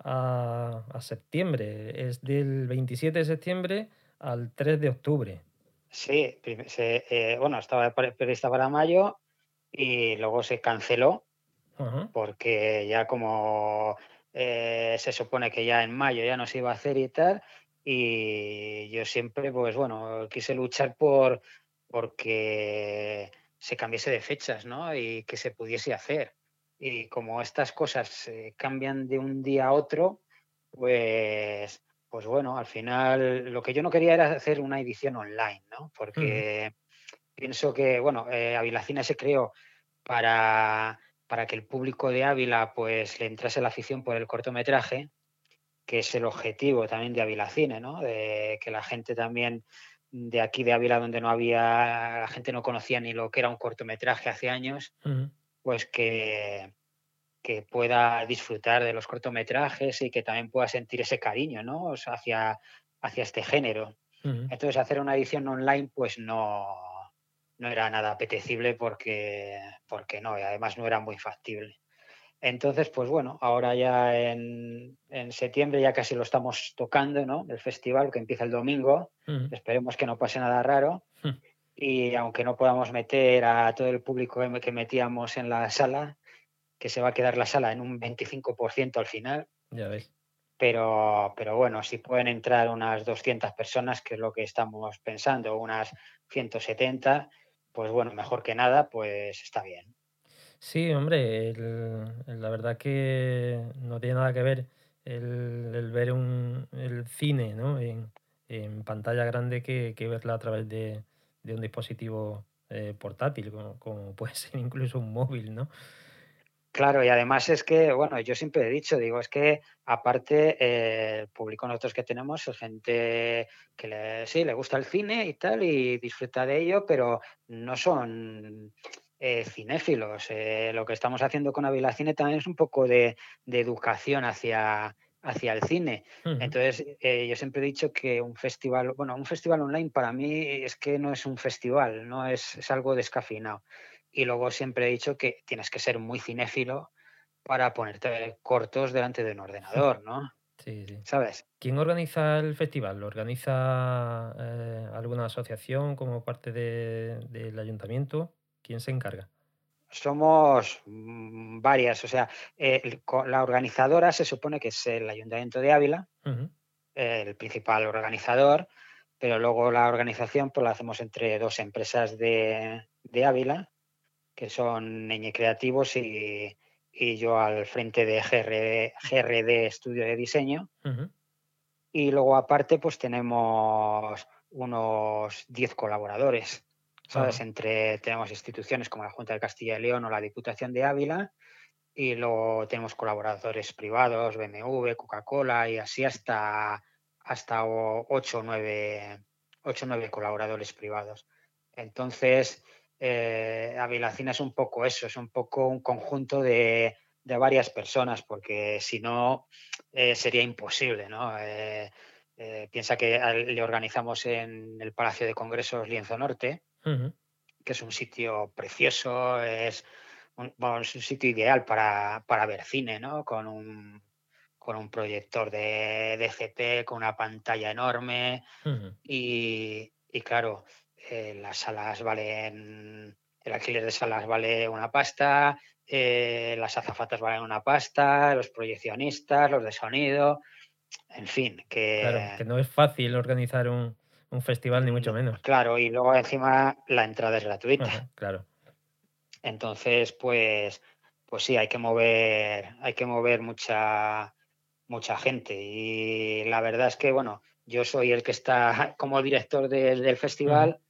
[0.04, 2.08] a, septiembre.
[2.08, 5.40] Es del 27 de septiembre al 3 de octubre.
[5.90, 9.18] Sí, eh, bueno, estaba prevista para mayo
[9.72, 11.24] y luego se canceló
[12.12, 13.96] porque ya como
[14.32, 17.42] eh, se supone que ya en mayo ya no se iba a hacer y tal,
[17.84, 21.40] y yo siempre, pues bueno, quise luchar por
[21.86, 24.94] porque se cambiase de fechas, ¿no?
[24.94, 26.34] Y que se pudiese hacer.
[26.78, 30.22] Y como estas cosas cambian de un día a otro,
[30.70, 35.64] pues, pues bueno, al final lo que yo no quería era hacer una edición online,
[35.70, 35.92] ¿no?
[35.96, 36.74] Porque
[37.34, 39.52] pienso que, bueno, eh, Avilacina se creó
[40.02, 45.10] para, para que el público de Ávila pues le entrase la afición por el cortometraje,
[45.86, 48.00] que es el objetivo también de Avilacine, ¿no?
[48.00, 49.64] De que la gente también
[50.10, 53.50] de aquí de Ávila, donde no había, la gente no conocía ni lo que era
[53.50, 54.94] un cortometraje hace años,
[55.68, 56.72] pues que,
[57.42, 61.92] que pueda disfrutar de los cortometrajes y que también pueda sentir ese cariño ¿no?
[61.92, 62.58] hacia,
[63.02, 63.94] hacia este género.
[64.24, 66.74] Entonces hacer una edición online pues no,
[67.58, 71.76] no era nada apetecible porque, porque no, y además no era muy factible.
[72.40, 74.96] Entonces, pues bueno, ahora ya en,
[75.28, 77.44] septiembre ya casi lo estamos tocando, ¿no?
[77.46, 79.10] El festival que empieza el domingo.
[79.50, 81.04] Esperemos que no pase nada raro.
[81.80, 86.18] Y aunque no podamos meter a todo el público que metíamos en la sala,
[86.76, 89.46] que se va a quedar la sala en un 25% al final.
[89.70, 90.12] Ya ves.
[90.56, 95.56] Pero, pero bueno, si pueden entrar unas 200 personas, que es lo que estamos pensando,
[95.56, 95.94] unas
[96.30, 97.30] 170,
[97.70, 99.94] pues bueno, mejor que nada, pues está bien.
[100.58, 101.52] Sí, hombre,
[102.26, 104.66] la verdad que no tiene nada que ver
[105.04, 107.78] el, ver un, el cine ¿no?
[107.78, 108.10] en,
[108.84, 111.04] pantalla grande que, que, verla a través de,
[111.44, 115.70] un dispositivo eh, portátil, como, puede ser incluso un móvil, ¿no?
[116.70, 121.20] Claro, y además es que, bueno, yo siempre he dicho, digo, es que aparte eh,
[121.20, 125.34] el público nosotros que tenemos es gente que le, sí, le gusta el cine y
[125.34, 128.72] tal, y disfruta de ello, pero no son
[129.18, 130.28] eh, cinéfilos.
[130.74, 134.94] Lo que estamos haciendo con Avila Cine también es un poco de, educación hacia,
[135.28, 136.04] hacia el cine.
[136.24, 140.76] Entonces, yo siempre he dicho que un festival, bueno, un festival online para mí es
[140.76, 143.62] que no es un festival, no es, es algo descafinado.
[144.10, 146.90] Y luego siempre he dicho que tienes que ser muy cinéfilo
[147.42, 150.30] para ponerte cortos delante de un ordenador, ¿no?
[150.58, 150.98] Sí, sí.
[151.04, 151.46] ¿Sabes?
[151.60, 152.98] ¿Quién organiza el festival?
[152.98, 158.34] ¿Lo organiza eh, alguna asociación como parte del ayuntamiento?
[158.60, 159.30] ¿Quién se encarga?
[159.90, 166.08] Somos mm, varias, o sea, la organizadora se supone que es el Ayuntamiento de Ávila,
[166.94, 168.68] el principal organizador,
[169.18, 173.70] pero luego la organización pues la hacemos entre dos empresas de, de Ávila,
[174.34, 176.56] que son Neñe Creativos y,
[176.92, 180.70] yo al frente de GRD, Estudio de Diseño.
[181.92, 186.67] Y luego aparte pues tenemos unos 10 colaboradores,
[187.08, 187.40] ¿sabes?
[187.40, 191.32] Entre, tenemos instituciones como la Junta de Castilla y León o la Diputación de Ávila
[191.94, 196.84] y luego tenemos colaboradores privados, BMW, Coca-Cola y así hasta,
[197.24, 199.20] hasta 8 o 9,
[199.62, 201.26] 8 9 colaboradores privados.
[201.74, 202.62] Entonces,
[203.00, 208.78] eh, Avilacina es un poco eso, es un poco un conjunto de, varias personas, porque
[208.80, 209.48] si no
[209.92, 211.38] eh, sería imposible, ¿no?
[211.38, 211.90] Eh,
[212.40, 213.18] eh, piensa que
[213.48, 219.84] le organizamos en el Palacio de Congresos Lienzo Norte, que es un sitio precioso, es
[220.36, 223.24] un, un sitio ideal para, ver cine, ¿no?
[223.24, 224.02] Con un,
[224.58, 228.44] con un proyector de DCP, con una pantalla enorme
[229.02, 230.64] y, y, claro,
[231.10, 237.42] eh, las salas valen, el alquiler de salas vale una pasta, eh, las azafatas valen
[237.42, 240.40] una pasta, los proyeccionistas, los de sonido,
[241.10, 242.00] en fin, que...
[242.02, 243.97] Claro, que no es fácil organizar un,
[244.42, 245.40] festival, ni mucho menos.
[245.40, 248.08] Claro, y luego encima la entrada es gratuita.
[248.14, 248.44] claro.
[249.42, 250.82] Entonces, pues,
[251.26, 254.34] pues sí, hay que mover, hay que mover mucha,
[254.88, 255.54] mucha gente.
[255.54, 260.80] Y la verdad es que, bueno, yo soy el que está como director del festival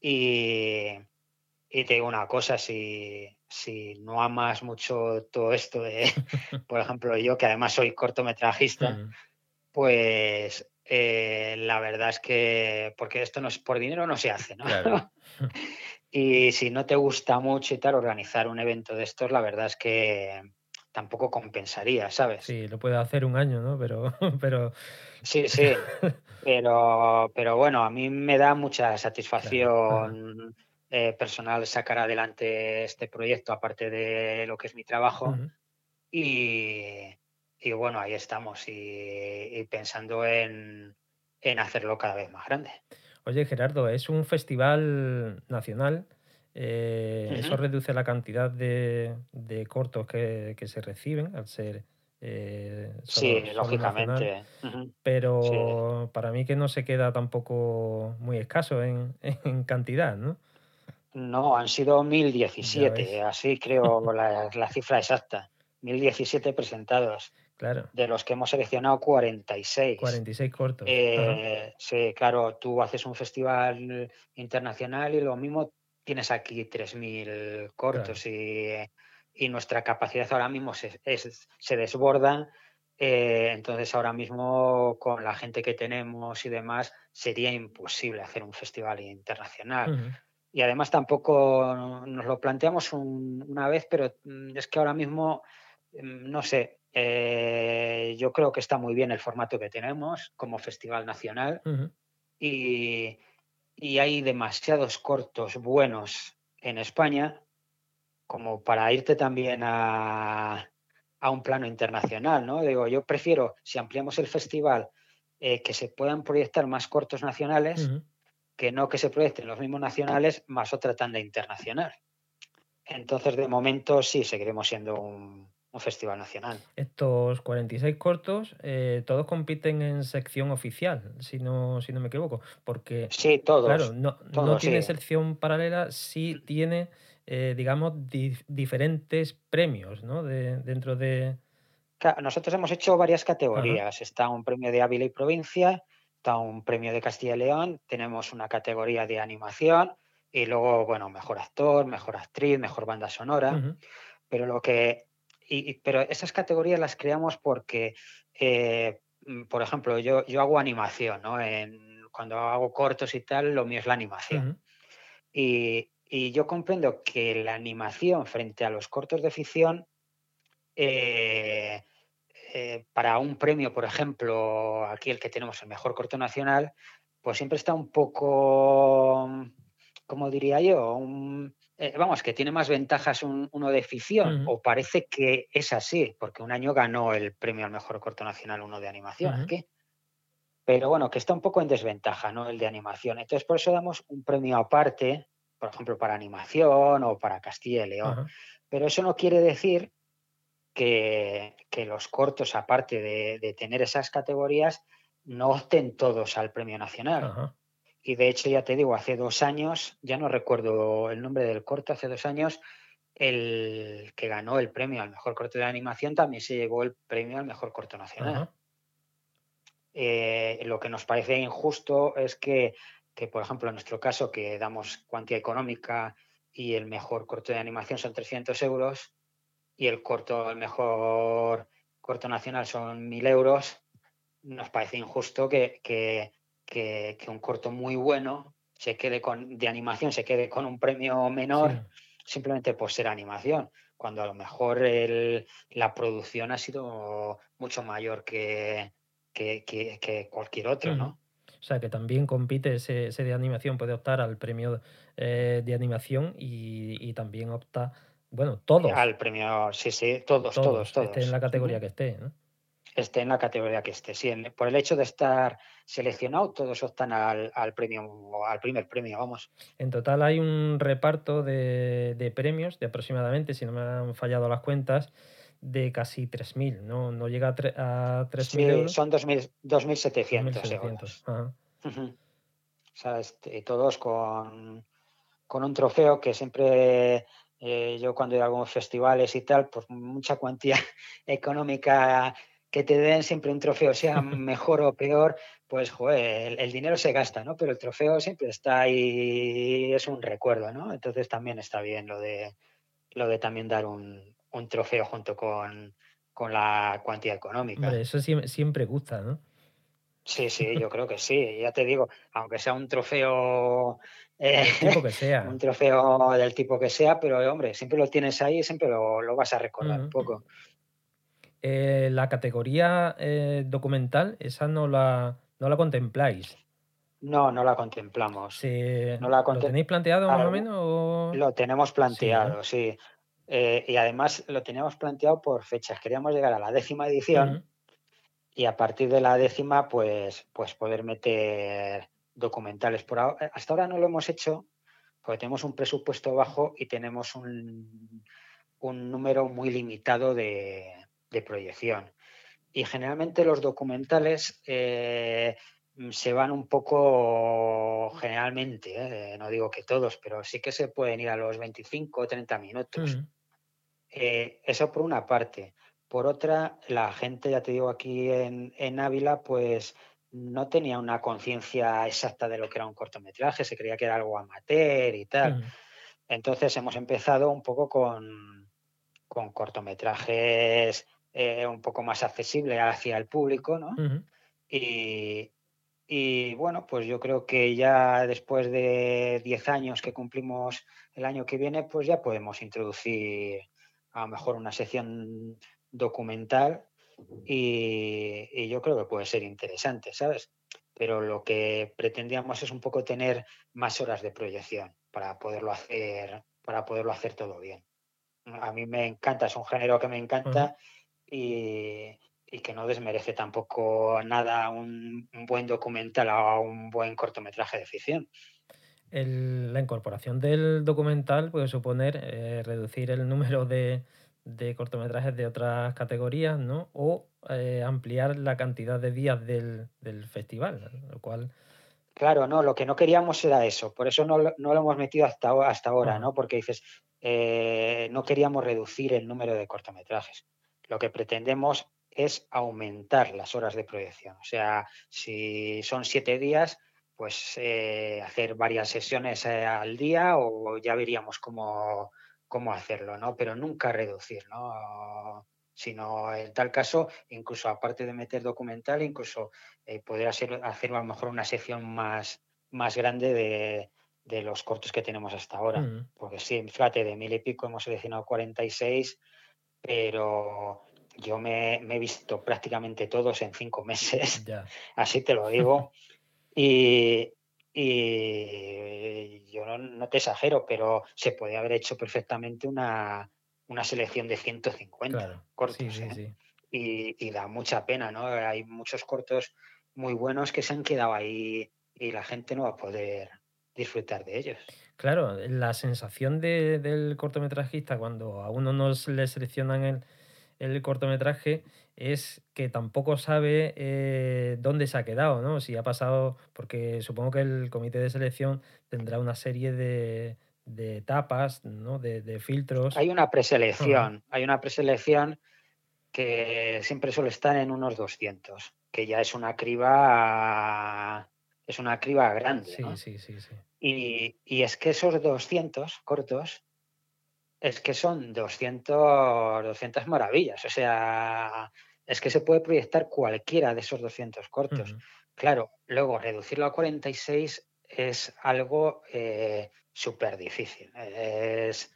[0.00, 0.98] y,
[1.68, 3.36] te digo una cosa, si,
[4.00, 6.04] no amas mucho todo esto de,
[6.68, 8.98] por ejemplo, yo que además soy cortometrajista,
[9.72, 14.56] pues eh, la verdad es que, porque esto no es por dinero, no se hace,
[14.56, 14.64] ¿no?
[16.10, 19.66] y si no te gusta mucho y tal, organizar un evento de estos, la verdad
[19.66, 20.42] es que
[20.92, 22.44] tampoco compensaría, ¿sabes?
[22.44, 23.78] Sí, lo puede hacer un año, ¿no?
[23.78, 24.72] Pero, pero...
[25.22, 25.72] Sí, sí.
[26.42, 30.54] Pero, pero bueno, a mí me da mucha satisfacción
[30.90, 35.34] eh, personal sacar adelante este proyecto, aparte de lo que es mi trabajo.
[36.12, 37.16] y,
[37.72, 40.94] bueno, ahí estamos y, pensando en,
[41.58, 42.70] hacerlo cada vez más grande.
[43.24, 46.06] Oye, Gerardo, es un festival nacional.
[46.54, 49.16] Eh, eso reduce la cantidad de,
[49.68, 51.84] cortos que, que, se reciben al ser
[52.26, 54.44] eh, sí, lógicamente.
[55.02, 59.14] Pero para mí que no se queda tampoco muy escaso en,
[59.66, 60.38] cantidad, ¿no?
[61.12, 65.50] No, han sido 1017, así creo la, cifra exacta.
[65.82, 67.34] 1017 presentados.
[67.56, 67.88] Claro.
[67.92, 69.98] De los que hemos seleccionado 46.
[69.98, 70.88] 46 cortos.
[70.90, 78.26] Eh, sí, claro, tú haces un festival internacional y lo mismo tienes aquí 3.000 cortos
[78.26, 78.76] y
[79.34, 81.00] y nuestra capacidad ahora mismo se,
[81.58, 82.48] se desborda.
[82.96, 88.52] Eh, entonces ahora mismo con la gente que tenemos y demás sería imposible hacer un
[88.52, 90.16] festival internacional.
[90.52, 91.74] Y además tampoco
[92.06, 95.42] nos lo planteamos una vez, pero mm, es que ahora mismo,
[95.92, 100.58] mm, no sé, eh, yo creo que está muy bien el formato que tenemos como
[100.58, 101.60] festival nacional
[102.38, 103.18] y,
[103.74, 107.42] y hay demasiados cortos buenos en España
[108.28, 110.70] como para irte también a,
[111.20, 112.62] a un plano internacional, ¿no?
[112.62, 114.90] Digo, yo prefiero, si ampliamos el festival,
[115.40, 117.90] eh, que se puedan proyectar más cortos nacionales,
[118.56, 121.92] que no que se proyecten los mismos nacionales más otra tanda internacional.
[122.84, 126.58] Entonces, de momento sí seguiremos siendo un, festival nacional.
[126.76, 132.40] Estos 46 cortos, eh, todos compiten en sección oficial, si no, si no me equivoco.
[132.64, 133.66] Porque, sí, todos.
[133.66, 136.88] Claro, no, tiene sección paralela, sí tiene,
[137.26, 137.94] eh, digamos,
[138.46, 140.22] diferentes premios ¿no?
[140.22, 141.36] de, dentro de.
[142.20, 144.00] nosotros hemos hecho varias categorías.
[144.00, 145.82] Está un premio de Ávila y provincia,
[146.16, 149.92] está un premio de Castilla y León, tenemos una categoría de animación
[150.34, 153.76] y luego, bueno, mejor actor, mejor actriz, mejor banda sonora.
[154.28, 155.06] Pero lo que.
[155.82, 157.94] Pero esas categorías las creamos porque,
[158.38, 161.40] eh, mm, por ejemplo, yo, yo hago animación, ¿no?
[161.40, 164.62] En, cuando hago cortos y tal, lo mío es la animación.
[165.32, 165.90] y,
[166.32, 169.84] yo comprendo que la animación frente a los cortos de ficción,
[170.76, 171.82] eh,
[172.54, 176.72] eh, para un premio, por ejemplo, aquí el que tenemos el mejor corto nacional,
[177.20, 179.28] pues siempre está un poco
[180.06, 181.00] como diría yo,
[181.76, 186.42] eh, vamos, que tiene más ventajas uno de ficción, o parece que es así, porque
[186.42, 189.46] un año ganó el premio al mejor corto nacional uno de animación,
[190.64, 192.48] pero bueno, que está un poco en desventaja, ¿no?
[192.48, 193.18] El de animación.
[193.18, 197.90] Entonces, por eso damos un premio aparte, por ejemplo, para animación o para Castilla y
[197.90, 198.28] León.
[198.68, 199.92] Pero eso no quiere decir
[200.72, 201.54] que,
[201.86, 204.82] los cortos, aparte de, tener esas categorías,
[205.24, 207.54] no opten todos al premio nacional.
[208.06, 211.64] Y de hecho, ya te digo, hace dos años, ya no recuerdo el nombre del
[211.64, 212.60] corto, hace dos años,
[213.14, 217.38] el que ganó el premio al mejor corto de animación también se llevó el premio
[217.38, 218.50] al mejor corto nacional.
[219.94, 222.74] Eh, lo que nos parece injusto es que,
[223.32, 226.14] por ejemplo, en nuestro caso, que damos cuantía económica
[226.52, 229.14] y el mejor corto de animación son 300 euros
[229.76, 231.70] y el corto, el mejor
[232.02, 233.80] corto nacional son 1.000 euros,
[234.42, 236.32] nos parece injusto que, que,
[237.28, 241.86] un corto muy bueno se quede con, de animación se quede con un premio menor
[242.24, 244.80] simplemente por ser animación, cuando a lo mejor
[245.70, 248.92] la producción ha sido mucho mayor que,
[249.32, 251.18] que, cualquier otro, ¿no?
[251.46, 254.82] O sea, que también compite ese, de animación, puede optar al premio
[255.16, 257.92] eh, de animación y, también opta,
[258.30, 258.92] bueno, todos.
[258.92, 261.06] Al premio, sí, sí, todos, todos, todos.
[261.06, 262.32] Esté en la categoría que esté, ¿no?
[262.94, 264.14] Esté en la categoría que esté.
[264.14, 269.50] Sí, por el hecho de estar seleccionado, todos optan al, premio, al primer premio, vamos.
[269.78, 274.60] En total hay un reparto de, premios de aproximadamente, si no me han fallado las
[274.60, 275.12] cuentas,
[275.60, 277.10] de casi 3.000, ¿no?
[277.10, 277.52] No llega a,
[278.30, 278.92] 3.000 sí, euros.
[278.92, 281.24] son 2.700 euros.
[281.26, 284.84] O sea, este, todos con,
[285.46, 287.26] con un trofeo que siempre
[287.58, 290.76] eh, yo cuando he ido a algunos festivales y tal, pues mucha cuantía
[291.26, 292.34] económica
[292.74, 295.36] que te den siempre un trofeo, sea mejor o peor,
[295.68, 297.56] pues joder, el, dinero se gasta, ¿no?
[297.56, 300.92] Pero el trofeo siempre está ahí, es un recuerdo, ¿no?
[300.92, 302.56] Entonces también está bien lo de,
[303.12, 304.34] lo de también dar un,
[304.68, 305.94] trofeo junto con,
[306.50, 307.96] la cuantía económica.
[307.96, 309.38] eso siempre, gusta, ¿no?
[310.24, 311.58] Sí, sí, yo creo que sí.
[311.60, 314.00] Ya te digo, aunque sea un trofeo.
[314.36, 315.42] Eh, tipo que sea.
[315.48, 319.52] Un trofeo del tipo que sea, pero hombre, siempre lo tienes ahí, siempre lo, vas
[319.52, 320.42] a recordar un poco.
[321.66, 326.58] Eh, la categoría eh, documental, esa no la, no la contempláis.
[327.22, 328.62] No, no la contemplamos.
[328.62, 331.34] no la ¿Lo tenéis planteado más o menos?
[331.34, 332.98] Lo tenemos planteado, sí.
[333.46, 335.98] Eh, y además lo teníamos planteado por fechas.
[336.00, 337.64] Queríamos llegar a la décima edición
[338.54, 343.04] y a partir de la décima, pues, pues poder meter documentales.
[343.04, 344.66] Por hasta ahora no lo hemos hecho
[345.22, 348.22] porque tenemos un presupuesto bajo y tenemos un,
[348.80, 350.92] un número muy limitado de,
[351.30, 352.10] de proyección.
[352.72, 355.56] Y generalmente los documentales eh,
[356.10, 358.94] se van un poco, generalmente,
[359.34, 362.26] eh, no digo que todos, pero sí que se pueden ir a los 25 o
[362.26, 363.18] 30 minutos.
[364.10, 365.74] Eh, eso por una parte.
[366.08, 369.94] Por otra, la gente, ya te digo, aquí en, en Ávila, pues
[370.32, 374.16] no tenía una conciencia exacta de lo que era un cortometraje, se creía que era
[374.16, 375.64] algo amateur y tal.
[376.26, 378.68] Entonces hemos empezado un poco con,
[379.28, 381.06] con cortometrajes
[381.36, 383.90] eh, un poco más accesible hacia el público, ¿no?
[384.68, 391.44] y, bueno, pues yo creo que ya después de 10 años que cumplimos el año
[391.44, 393.62] que viene, pues ya podemos introducir
[394.12, 395.58] a lo mejor una sección
[395.90, 396.84] documental
[397.44, 400.52] y, yo creo que puede ser interesante, ¿sabes?
[400.94, 406.44] Pero lo que pretendíamos es un poco tener más horas de proyección para poderlo hacer,
[406.62, 407.84] para poderlo hacer todo bien.
[408.44, 410.76] A mí me encanta, es un género que me encanta
[411.34, 418.28] y, que no desmerece tampoco nada un, buen documental o un buen cortometraje de ficción.
[419.10, 424.04] la incorporación del documental puede suponer eh, reducir el número de,
[424.76, 426.90] cortometrajes de otras categorías, ¿no?
[426.92, 429.88] O eh, ampliar la cantidad de días del,
[430.28, 431.50] festival, lo cual...
[432.14, 435.50] Claro, no, lo que no queríamos era eso, por eso no, lo hemos metido hasta,
[435.68, 436.32] hasta ahora, ¿no?
[436.32, 436.84] Porque dices,
[437.20, 440.46] eh, no queríamos reducir el número de cortometrajes.
[440.94, 444.36] Lo que pretendemos es aumentar las horas de proyección.
[444.36, 446.78] O sea, si son siete días,
[447.16, 452.12] pues eh, hacer varias sesiones eh, al día o ya veríamos cómo,
[452.46, 453.34] cómo hacerlo, ¿no?
[453.34, 455.48] Pero nunca reducir, ¿no?
[455.72, 459.50] Sino en tal caso, incluso aparte de meter documental, incluso
[460.04, 462.40] poder hacer, hacer a lo mejor una sección más,
[462.70, 463.90] más grande de,
[464.22, 465.80] de los cortos que tenemos hasta ahora.
[465.80, 466.10] Mm.
[466.14, 469.18] Porque sí, fíjate, de mil y pico hemos seleccionado 46,
[469.86, 470.82] pero
[471.16, 474.44] yo me, he visto prácticamente todos en cinco meses,
[474.96, 475.92] así te lo digo.
[476.54, 477.32] y,
[479.50, 483.30] yo no, te exagero, pero se puede haber hecho perfectamente una,
[483.82, 486.00] selección de 150 cortos.
[486.00, 486.34] ¿eh?
[486.70, 488.26] Y, y, da mucha pena, ¿no?
[488.26, 489.54] Hay muchos cortos
[489.94, 493.30] muy buenos que se han quedado ahí y la gente no va a poder
[493.74, 494.58] disfrutar de ellos.
[494.96, 500.04] Claro, la sensación del cortometrajista cuando a uno no le seleccionan
[500.60, 501.64] el, cortometraje
[501.96, 505.60] es que tampoco sabe eh, dónde se ha quedado, ¿no?
[505.60, 510.36] Si ha pasado, porque supongo que el comité de selección tendrá una serie de,
[510.66, 511.98] etapas, ¿no?
[511.98, 512.96] De, filtros.
[512.96, 515.40] Hay una preselección, hay una preselección
[516.12, 521.28] que siempre suele estar en unos 200, que ya es una criba
[521.66, 522.66] es una criba grande.
[522.66, 523.54] Sí, sí, sí, sí.
[523.80, 526.64] Y, es que esos 200 cortos,
[527.60, 530.64] es que son 200, 200 maravillas.
[530.64, 531.70] O sea,
[532.06, 534.96] es que se puede proyectar cualquiera de esos 200 cortos.
[535.34, 540.92] Claro, luego reducirlo a 46 es algo eh, súper difícil.
[540.96, 541.94] Es,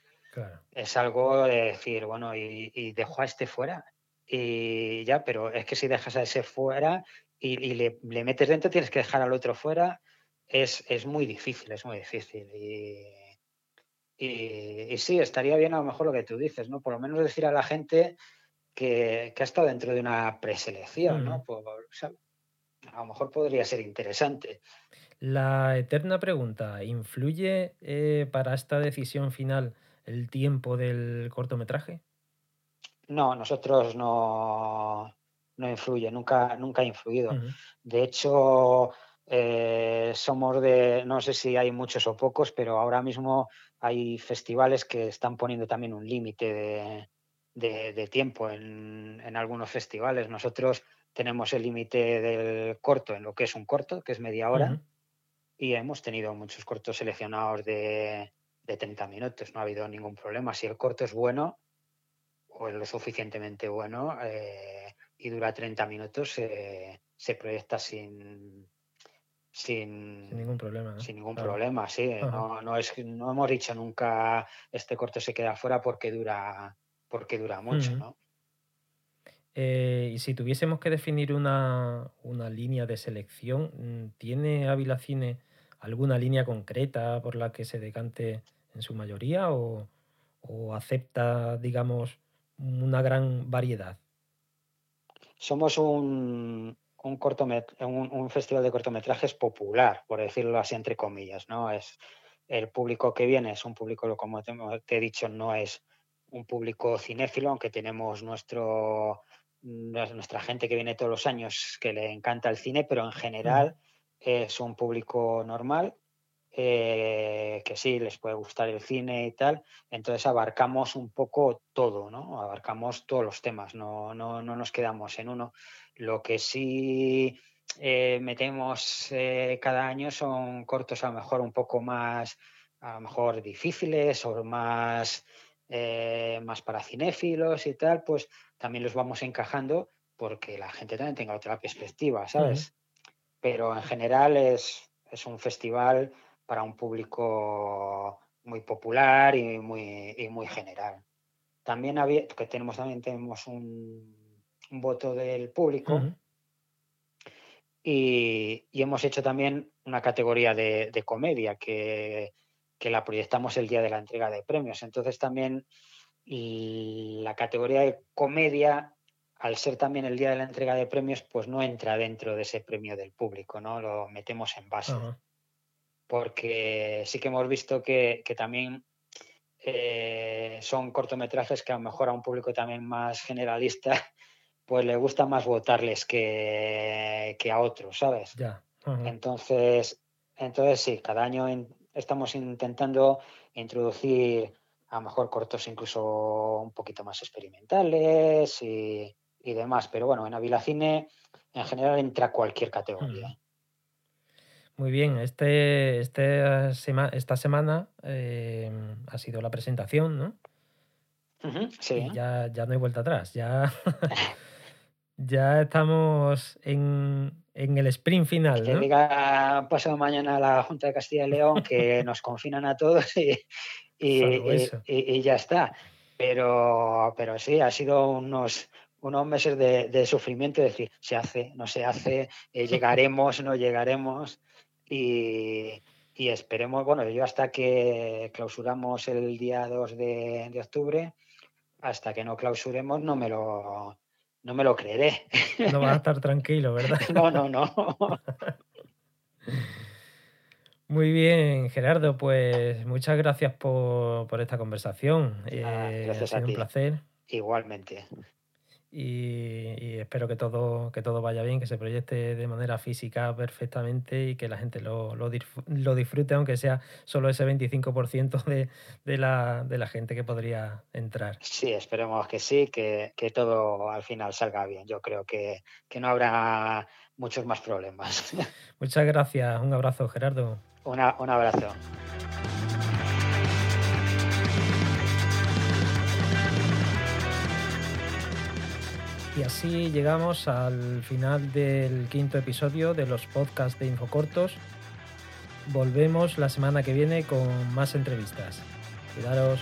[0.72, 3.84] es algo de decir, bueno, y, y dejo a este fuera.
[4.26, 7.02] Y ya, pero es que si dejas a ese fuera,
[7.40, 10.00] y, le, metes dentro, tienes que dejar al otro fuera,
[10.46, 12.48] es, es muy difícil, es muy difícil.
[12.54, 13.06] Y,
[14.16, 16.80] y, sí, estaría bien a lo mejor lo que tú dices, ¿no?
[16.80, 18.16] Por lo menos decir a la gente
[18.74, 21.44] que, ha estado dentro de una preselección, ¿no?
[22.92, 24.62] a lo mejor podría ser interesante.
[25.20, 29.74] La eterna pregunta, ¿influye eh, para esta decisión final
[30.04, 32.00] el tiempo del cortometraje?
[33.08, 35.17] No, nosotros no,
[35.58, 37.32] no influye, nunca, nunca ha influido.
[37.82, 38.92] De hecho,
[39.26, 43.48] eh, somos de, no sé si hay muchos o pocos, pero ahora mismo
[43.80, 47.08] hay festivales que están poniendo también un límite
[47.54, 50.28] de, tiempo en, algunos festivales.
[50.28, 50.82] Nosotros
[51.12, 54.80] tenemos el límite del corto en lo que es un corto, que es media hora,
[55.56, 58.32] y hemos tenido muchos cortos seleccionados de,
[58.62, 60.54] de 30 minutos, no ha habido ningún problema.
[60.54, 61.58] Si el corto es bueno
[62.48, 68.68] o es lo suficientemente bueno, eh, y dura 30 minutos, se proyecta sin,
[69.58, 71.00] sin, ningún problema.
[71.00, 72.10] Sin ningún problema, sí.
[72.22, 76.76] No, es, no hemos dicho nunca este corte se queda fuera porque dura,
[77.08, 78.16] porque dura mucho, ¿no?
[79.54, 82.12] Eh, y si tuviésemos que definir una,
[82.50, 85.38] línea de selección, ¿tiene Ávila Cine
[85.80, 88.42] alguna línea concreta por la que se decante
[88.74, 89.88] en su mayoría o,
[90.42, 92.20] o acepta, digamos,
[92.58, 93.98] una gran variedad?
[95.38, 97.18] Somos un, un,
[98.12, 101.70] un, festival de cortometrajes popular, por decirlo así entre comillas, ¿no?
[101.70, 101.98] Es
[102.48, 104.52] el público que viene es un público, como te,
[104.88, 105.84] he dicho, no es
[106.30, 109.22] un público cinéfilo, aunque tenemos nuestro
[109.60, 113.76] nuestra gente que viene todos los años que le encanta el cine, pero en general
[114.20, 115.96] es un público normal
[116.50, 119.62] eh, que sí, les puede gustar el cine y tal.
[119.90, 122.40] Entonces abarcamos un poco todo, ¿no?
[122.40, 125.52] Abarcamos todos los temas, no, no, no nos quedamos en uno.
[125.94, 127.38] Lo que sí
[127.78, 132.38] eh, metemos eh, cada año son cortos a lo mejor un poco más,
[132.80, 135.24] a lo mejor difíciles o más,
[136.42, 141.36] más para cinéfilos y tal, pues también los vamos encajando porque la gente también tenga
[141.36, 142.74] otra perspectiva, ¿sabes?
[143.40, 146.12] Pero en general es, es un festival
[146.48, 151.04] para un público muy popular y muy, muy general.
[151.62, 154.16] También había, que tenemos también tenemos un,
[154.70, 156.00] voto del público
[157.82, 162.32] y, hemos hecho también una categoría de, comedia que,
[162.80, 164.82] la proyectamos el día de la entrega de premios.
[164.82, 165.66] Entonces también
[166.24, 168.94] la categoría de comedia
[169.38, 172.42] al ser también el día de la entrega de premios, pues no entra dentro de
[172.42, 173.80] ese premio del público, ¿no?
[173.80, 174.94] Lo metemos en base.
[176.08, 178.84] Porque sí que hemos visto que, también
[179.60, 183.92] eh, son cortometrajes que a lo mejor a un público también más generalista,
[184.64, 188.34] pues le gusta más votarles que, que a otros, ¿sabes?
[189.04, 190.02] Entonces,
[190.34, 191.46] entonces sí, cada año
[191.92, 193.20] estamos intentando
[193.52, 194.52] introducir
[194.88, 199.88] a lo mejor cortos incluso un poquito más experimentales y, y demás.
[199.88, 201.08] Pero bueno, en Avilacine
[201.52, 203.38] en general entra cualquier categoría.
[204.78, 208.70] Muy bien, este, este esta semana eh,
[209.08, 210.36] ha sido la presentación, ¿no?
[211.80, 212.06] sí.
[212.12, 213.72] ya, ya no hay vuelta atrás, ya,
[215.16, 218.62] ya estamos en, el sprint final.
[218.62, 222.76] Que diga pasado mañana a la Junta de Castilla y León que nos confinan a
[222.76, 223.36] todos y,
[223.98, 225.72] y, ya está.
[226.16, 228.70] Pero, pero sí, ha sido unos,
[229.00, 234.40] unos meses de, sufrimiento, es decir, se hace, no se hace, eh, llegaremos, no llegaremos
[234.88, 235.82] y,
[236.16, 241.14] esperemos, bueno, yo hasta que clausuramos el día 2 de, octubre,
[241.80, 243.96] hasta que no clausuremos no me lo,
[244.42, 245.26] no me lo creeré.
[245.72, 247.00] No vas a estar tranquilo, ¿verdad?
[247.14, 247.74] No, no, no.
[250.88, 255.42] Muy bien, Gerardo, pues muchas gracias por, esta conversación.
[255.44, 257.02] Ah, eh, gracias ha sido un placer.
[257.26, 258.06] Igualmente
[258.90, 264.30] y, espero que todo, que todo vaya bien, que se proyecte de manera física perfectamente
[264.30, 268.68] y que la gente lo, lo, disfrute, aunque sea solo ese 25% de,
[269.04, 271.38] de, la, de la gente que podría entrar.
[271.40, 274.86] Sí, esperemos que sí, que, que todo al final salga bien.
[274.86, 278.32] Yo creo que, que no habrá muchos más problemas.
[278.80, 280.58] Muchas gracias, un abrazo Gerardo.
[280.84, 281.74] Una, un abrazo.
[289.38, 294.54] Y así llegamos al final del quinto episodio de los podcasts de Infocortos.
[295.68, 298.58] Volvemos la semana que viene con más entrevistas.
[299.14, 299.60] Cuidaros.